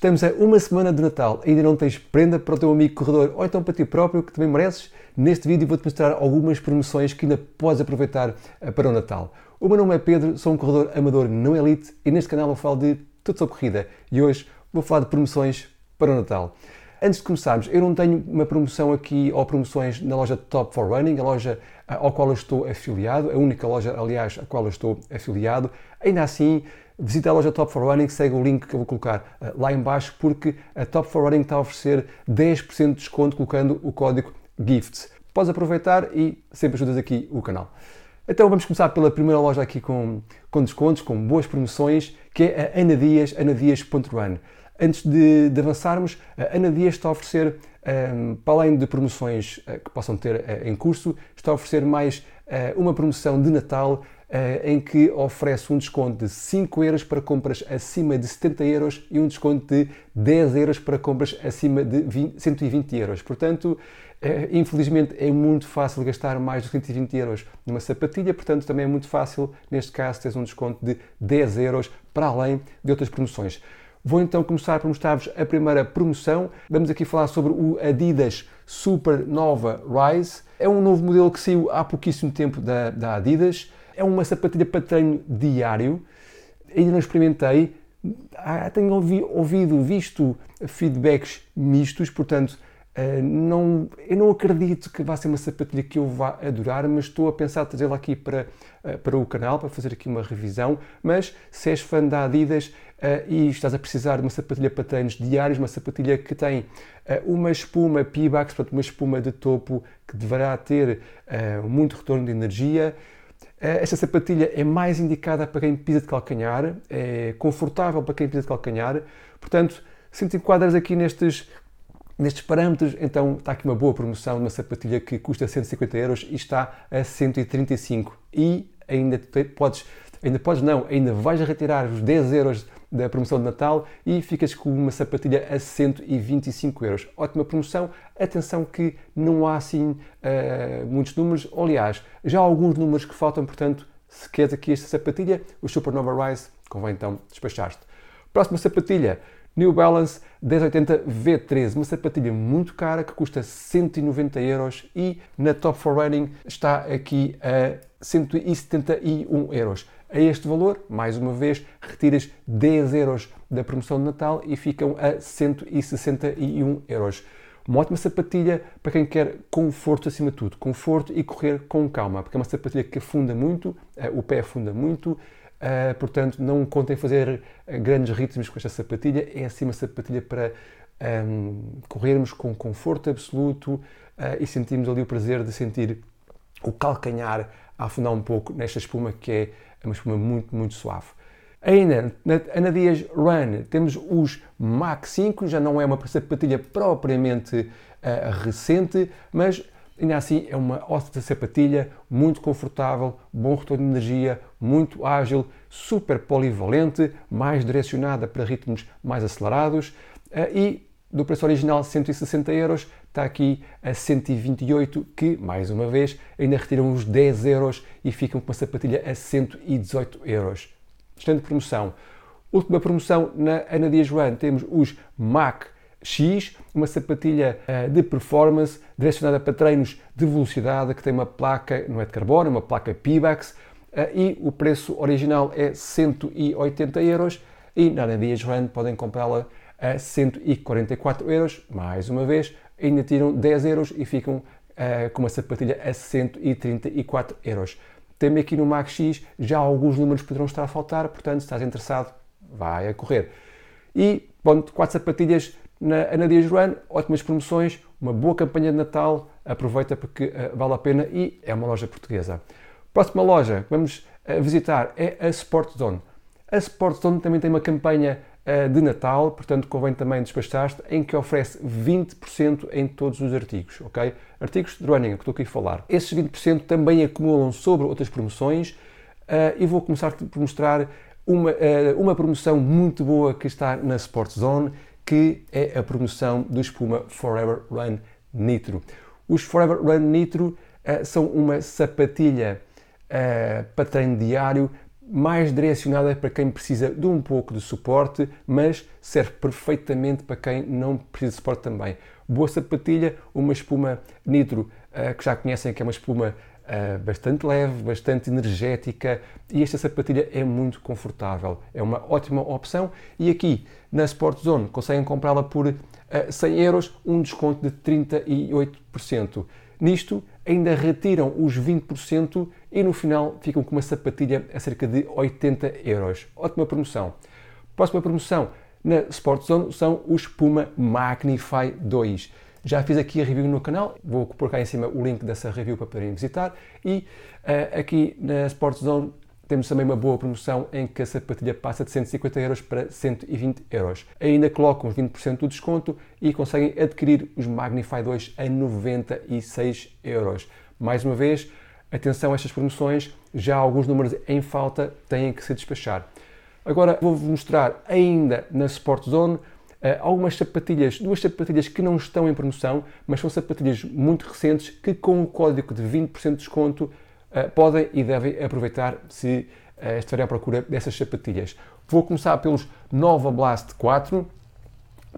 [0.00, 3.34] Estamos a uma semana de Natal, ainda não tens prenda para o teu amigo corredor
[3.36, 4.90] ou então para ti próprio, que também mereces?
[5.14, 9.34] Neste vídeo vou-te mostrar algumas promoções que ainda podes aproveitar eh, para o Natal.
[9.60, 12.56] O meu nome é Pedro, sou um corredor amador não elite e neste canal eu
[12.56, 15.68] falo de tudo sobre corrida e hoje vou falar de promoções
[15.98, 16.56] para o Natal.
[17.02, 20.88] Antes de começarmos, eu não tenho uma promoção aqui ou promoções na loja Top for
[20.88, 24.62] Running, a loja eh, ao qual eu estou afiliado, a única loja, aliás, a qual
[24.64, 25.70] eu estou afiliado.
[26.00, 26.62] Ainda assim,
[27.00, 29.72] visita a loja Top for Running, segue o link que eu vou colocar uh, lá
[29.72, 34.32] embaixo, porque a Top for Running está a oferecer 10% de desconto colocando o código
[34.58, 35.10] GIFTS.
[35.32, 37.72] Podes aproveitar e sempre ajudas aqui o canal.
[38.28, 42.72] Então vamos começar pela primeira loja aqui com, com descontos, com boas promoções, que é
[42.76, 44.36] a Ana Dias, anadias.run.
[44.78, 48.86] Antes de, de, avançarmos, a Ana Dias está a oferecer, um, ehm, para além de
[48.86, 52.24] promoções uh, que possam ter uh, em curso, está a oferecer mais
[52.76, 54.19] uma promoção de Natal eh,
[54.62, 59.18] em que oferece um desconto de 5 euros para compras acima de 70 euros e
[59.18, 63.22] um desconto de 10 euros para compras acima de 20, 120 euros.
[63.22, 63.76] Portanto,
[64.22, 68.88] eh, infelizmente é muito fácil gastar mais de 120 euros numa sapatilha, portanto também é
[68.88, 73.62] muito fácil, neste caso, teres um desconto de 10 euros para além de outras promoções.
[74.04, 76.50] Vou então começar por mostrar-vos a primeira promoção.
[76.70, 80.42] Vamos aqui falar sobre o Adidas Supernova Rise.
[80.58, 83.70] É um novo modelo que saiu há pouquíssimo tempo da, da Adidas.
[84.00, 86.02] É uma sapatilha para treino diário.
[86.74, 87.74] Ainda não experimentei.
[88.34, 90.34] Ah, tenho ouvido, visto
[90.66, 92.58] feedbacks mistos, portanto,
[92.94, 97.04] ah, não, eu não acredito que vá ser uma sapatilha que eu vá adorar, mas
[97.04, 98.46] estou a pensar trazê-la aqui para,
[98.82, 100.78] ah, para o canal, para fazer aqui uma revisão.
[101.02, 102.72] Mas se és fã da Adidas
[103.28, 106.64] e estás a precisar de uma sapatilha para treinos diários, uma sapatilha que tem
[107.24, 111.00] uma espuma P-Bax, portanto, uma espuma de topo que deverá ter
[111.64, 112.94] muito retorno de energia,
[113.60, 118.42] esta sapatilha é mais indicada para quem pisa de calcanhar, é confortável para quem pisa
[118.42, 119.02] de calcanhar,
[119.38, 121.48] portanto, se te enquadras aqui nestes,
[122.18, 126.26] nestes parâmetros, então está aqui uma boa promoção de uma sapatilha que custa 150 euros
[126.30, 129.20] e está a 135 e ainda
[129.54, 129.84] podes,
[130.22, 134.54] ainda podes não, ainda vais retirar os 10 euros da promoção de Natal e ficas
[134.54, 137.08] com uma sapatilha a 125 euros.
[137.16, 137.90] Ótima promoção.
[138.18, 141.48] Atenção que não há assim uh, muitos números.
[141.56, 146.28] Aliás, já há alguns números que faltam, portanto, se queres aqui esta sapatilha, o Supernova
[146.28, 147.78] Rise, convém então despachar-te.
[148.32, 149.20] Próxima sapatilha,
[149.56, 155.78] New Balance 1080 V13, uma sapatilha muito cara que custa 190 euros e na Top
[155.78, 159.88] for Running está aqui a 171 euros.
[160.12, 164.96] A este valor, mais uma vez, retiras 10 euros da promoção de Natal e ficam
[164.98, 167.24] a 161 euros.
[167.68, 172.24] Uma ótima sapatilha para quem quer conforto acima de tudo, conforto e correr com calma,
[172.24, 175.16] porque é uma sapatilha que afunda muito, eh, o pé afunda muito,
[175.60, 180.20] eh, portanto não contem fazer eh, grandes ritmos com esta sapatilha, é assim uma sapatilha
[180.20, 180.52] para
[181.00, 183.80] um, ehm, corrermos com conforto absoluto
[184.38, 185.98] e sentirmos ali o prazer de sentir
[186.62, 187.48] o calcanhar
[187.78, 189.50] a afundar um pouco nesta espuma que é
[189.82, 191.06] é uma espuma muito, muito suave.
[191.62, 197.56] Ainda na Ana Dias Run temos os Mach 5, já não é uma sapatilha propriamente
[198.02, 199.62] uh, recente, mas
[200.00, 206.20] ainda assim é uma ótima sapatilha, muito confortável, bom retorno de energia, muito ágil, super
[206.20, 209.90] polivalente, mais direcionada para ritmos mais acelerados
[210.30, 216.18] uh, e do preço original 160 euros está aqui a 128 que, mais uma vez,
[216.38, 220.72] ainda retiram os 10 euros e ficam com uma sapatilha a 118 euros.
[221.18, 221.92] Excelente promoção.
[222.52, 225.66] Última promoção na Ana Dias Run temos os Mac
[226.02, 231.84] X, uma sapatilha uh, de performance direcionada para treinos de velocidade que tem uma placa,
[231.88, 233.50] não é de carbono, é uma placa Pibax
[233.92, 237.44] uh, e o preço original é 180 euros
[237.76, 239.46] e na Ana Dias Run podem comprá-la
[239.80, 241.64] a 144 euros.
[241.70, 247.36] Mais uma vez, ainda tiram 10 euros e ficam uh, com uma sapatilha a 134
[247.44, 247.80] euros.
[248.18, 251.62] Também aqui no Max X já alguns números poderão estar a faltar, portanto, se estás
[251.62, 252.12] interessado,
[252.52, 253.30] vai a correr.
[253.96, 259.30] E, pronto, quatro sapatilhas na Ana Dias Run, ótimas promoções, uma boa campanha de Natal,
[259.44, 262.40] aproveita porque uh, vale a pena e é uma loja portuguesa.
[262.92, 266.02] Próxima loja que vamos uh, visitar é a Sport Zone.
[266.50, 268.20] A Sport Zone também tem uma campanha
[268.72, 274.14] de Natal, portanto convém também despachar-te, em que oferece 20% em todos os artigos, ok?
[274.40, 275.84] Artigos de running, que estou aqui a falar.
[275.88, 278.70] Esses 20% também acumulam sobre outras promoções
[279.30, 280.88] uh, e vou começar por mostrar
[281.26, 284.72] uma, uh, uma promoção muito boa que está na Sport Zone,
[285.04, 287.98] que é a promoção do espuma Forever Run
[288.32, 288.82] Nitro.
[289.28, 292.62] Os Forever Run Nitro uh, são uma sapatilha
[293.74, 294.70] para treino diário
[295.10, 300.62] mais direcionada para quem precisa de um pouco de suporte, mas serve perfeitamente para quem
[300.62, 301.96] não precisa de suporte também.
[302.28, 307.44] Boa sapatilha, uma espuma Nitro, uh, que já conhecem que é uma espuma uh, bastante
[307.44, 309.20] leve, bastante energética
[309.50, 311.58] e esta sapatilha é muito confortável.
[311.74, 315.74] É uma ótima opção e aqui na Sport Zone conseguem comprá-la por uh,
[316.30, 319.44] 100 euros, um desconto de 38%.
[319.80, 325.06] Nisto ainda retiram os 20% e no final ficam com uma sapatilha a cerca de
[325.08, 326.26] 80 euros.
[326.36, 327.14] Ótima promoção.
[327.76, 328.50] Próxima promoção
[328.82, 332.32] na Sport Zone são os Puma Magnify 2.
[332.62, 335.50] Já fiz aqui a review no canal, vou pôr cá em cima o link dessa
[335.50, 336.54] review para poderem visitar.
[336.84, 337.06] E
[337.42, 339.12] uh, aqui na Sport Zone
[339.50, 343.64] temos também uma boa promoção em que a sapatilha passa de 150 euros para 120
[343.68, 344.06] euros.
[344.20, 350.48] Ainda colocam os 20% do desconto e conseguem adquirir os Magnify 2 a 96 euros.
[350.78, 351.50] Mais uma vez,
[351.90, 356.06] atenção a estas promoções, já alguns números em falta têm que se despachar.
[356.64, 359.38] Agora vou-vos mostrar ainda na Sport Zone
[359.82, 364.68] Uh, algumas sapatilhas, duas sapatilhas que não estão em promoção, mas são sapatilhas muito recentes
[364.68, 366.90] que com o código de 20% de desconto
[367.54, 369.48] podem e devem aproveitar se
[369.78, 371.56] uh, estiverem à procura dessas sapatilhas.
[371.88, 374.26] Vou começar pelos Nova Blast 4,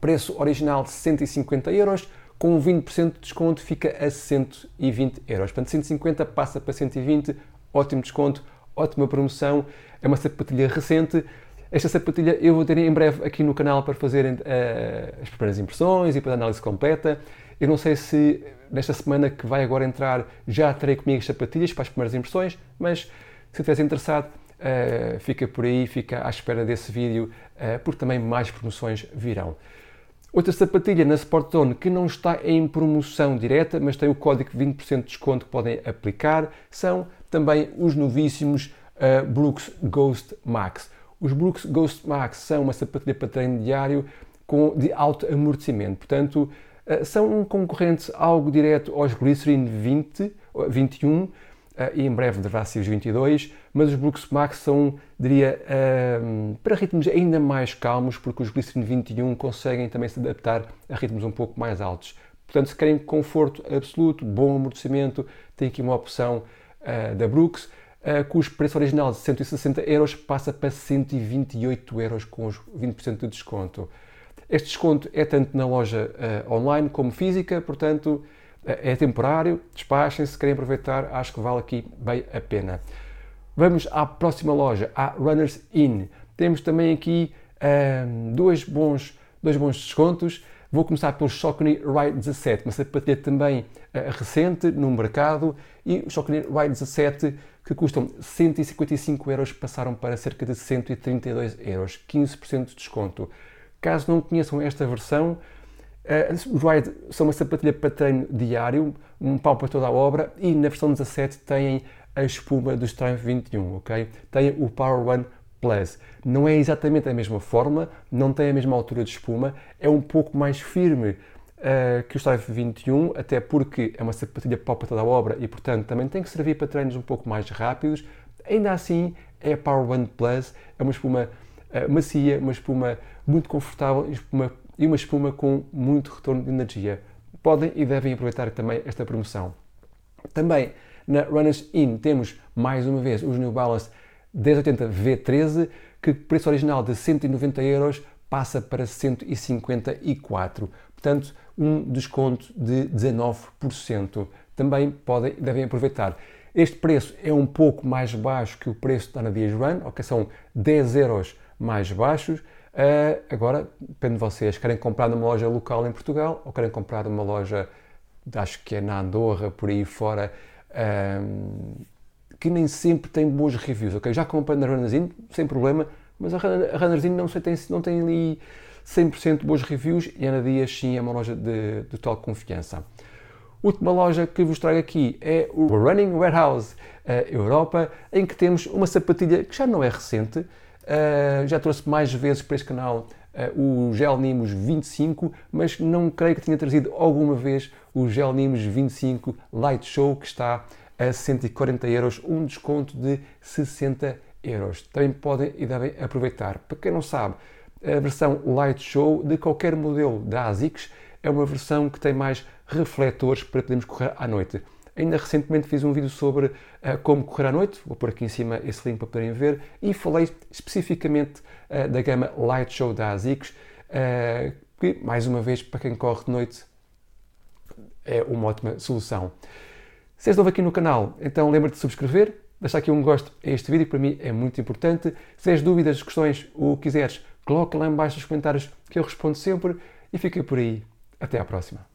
[0.00, 2.08] preço original de 150 euros,
[2.38, 5.52] com 20% de desconto fica a 120 euros.
[5.52, 7.36] Portanto, 150 passa para 120,
[7.72, 8.42] ótimo desconto,
[8.74, 9.66] ótima promoção,
[10.00, 11.24] é uma sapatilha recente.
[11.70, 15.58] Esta sapatilha eu vou ter em breve aqui no canal para fazer uh, as primeiras
[15.58, 17.20] impressões e para a análise completa.
[17.60, 21.72] Eu não sei se nesta semana que vai agora entrar já terei comigo as sapatilhas
[21.72, 23.00] para as primeiras impressões, mas
[23.52, 28.18] se estiveres interessado, uh, fica por aí, fica à espera desse vídeo, uh, porque também
[28.18, 29.56] mais promoções virão.
[30.32, 34.50] Outra sapatilha na Sport Zone que não está em promoção direta, mas tem o código
[34.56, 40.90] 20% de desconto que podem aplicar, são também os novíssimos uh, Brooks Ghost Max.
[41.20, 44.06] Os Brooks Ghost Max são uma sapatilha para treino diário
[44.46, 46.50] com, de alto amortecimento, portanto,
[47.04, 50.32] são um concorrente algo direto aos Glycerin 20,
[50.68, 51.28] 21
[51.76, 56.54] eh, e em breve deverá ser os 22, mas os Brooks Max são, diria, ehm,
[56.62, 61.24] para ritmos ainda mais calmos, porque os Glycerin 21 conseguem também se adaptar a ritmos
[61.24, 62.18] um pouco mais altos.
[62.46, 65.24] Portanto, se querem conforto absoluto, bom amortecimento,
[65.56, 66.42] tem aqui uma opção
[67.16, 67.68] da Brooks,
[68.28, 73.88] cujo preço original de 160 euros passa para 128 euros com os 20% de desconto.
[74.50, 76.10] Este desconto é tanto na loja
[76.48, 78.22] uh, online como física, portanto uh,
[78.64, 82.80] é temporário, despachem-se, querem aproveitar, acho que vale aqui bem a pena.
[83.56, 86.06] Vamos à próxima loja, à Runners Inn.
[86.36, 90.44] Temos também aqui uh, dois, bons, dois bons descontos.
[90.72, 96.40] Vou começar pelo Saucony Ride 17, uma sapatilha também recente no mercado, e o Saucony
[96.42, 103.28] Ride 17 que custam 155 euros passaram para cerca de 132 euros, 15% de desconto.
[103.80, 105.38] Caso não conheçam esta versão,
[106.04, 110.32] uh, os Ride são uma sapatilha para treino diário, um pau para toda a obra,
[110.38, 111.82] e na versão 17 têm
[112.14, 114.08] a espuma do Triumph 21, ok?
[114.30, 115.24] Tem o Power One
[115.60, 115.98] Plus.
[116.24, 120.00] Não é exatamente a mesma forma, não tem a mesma altura de espuma, é um
[120.00, 124.88] pouco mais firme uh, que o Triumph 21, até porque é uma sapatilha pau para
[124.88, 128.04] toda a obra e, portanto, também tem que servir para treinos um pouco mais rápidos.
[128.48, 131.28] Ainda assim, é a Power One Plus, é uma espuma
[131.72, 134.18] uh, macia, uma espuma muito confortável e,
[134.82, 137.02] e uma espuma com muito retorno de energia.
[137.42, 139.54] Podem e devem aproveitar também esta promoção.
[140.34, 140.72] Também
[141.06, 143.90] na Runners In temos mais uma vez os New Balance
[144.32, 145.68] 1080 V13,
[146.00, 150.70] que preço original de 190 euros passa para 154.
[150.94, 154.28] Portanto, um desconto de 19%.
[154.54, 156.16] Também podem devem aproveitar.
[156.54, 160.02] Este preço é um pouco mais baixo que o preço da Ana Dias Run, ok?
[160.02, 162.40] São 10 euros mais baixos.
[162.40, 164.56] Uh, agora, depende de vocês.
[164.56, 167.68] Querem comprar numa loja local em Portugal ou querem comprar numa loja,
[168.34, 170.32] acho que é na Andorra, por aí fora,
[170.70, 171.84] uh,
[172.38, 173.94] que nem sempre tem boas reviews.
[173.94, 174.12] ok?
[174.14, 175.86] Já comprei na Runnerzinho, sem problema,
[176.18, 178.40] mas a Runnerzinho não, tem, não tem ali
[178.86, 182.84] 100% boas reviews e a Ana Dias sim é uma loja de, de total confiança.
[183.62, 186.74] Última loja que vos trago aqui é o Running Warehouse
[187.04, 190.46] uh, Europa, em que temos uma sapatilha que já não é recente,
[190.82, 196.10] Uh, já trouxe mais vezes para este canal uh, o Gel Nimos 25, mas não
[196.10, 200.64] creio que tenha trazido alguma vez o Gel Nimos 25 Light Show, que está
[200.98, 204.82] a 140 euros, um desconto de 60 euros.
[204.82, 206.58] Também podem e devem aproveitar.
[206.58, 207.34] Para quem não sabe,
[207.82, 210.90] a versão Light Show de qualquer modelo da ASICS
[211.22, 214.62] é uma versão que tem mais refletores para podermos correr à noite.
[214.96, 216.50] Ainda recentemente fiz um vídeo sobre
[217.02, 219.92] como correr à noite, vou pôr aqui em cima esse link para poderem ver, e
[219.92, 225.80] falei especificamente uh, da gama Light Show da ASICS, uh, que, mais uma vez, para
[225.80, 226.64] quem corre de noite,
[228.04, 229.30] é uma ótima solução.
[230.16, 233.50] Se és novo aqui no canal, então lembra-te de subscrever, deixar aqui um gosto a
[233.50, 235.14] este vídeo, que para mim é muito importante.
[235.36, 239.02] Se tens dúvidas, questões, o que quiseres, coloca lá em baixo nos comentários que eu
[239.02, 239.76] respondo sempre
[240.12, 240.82] e fica por aí.
[241.18, 241.89] Até à próxima.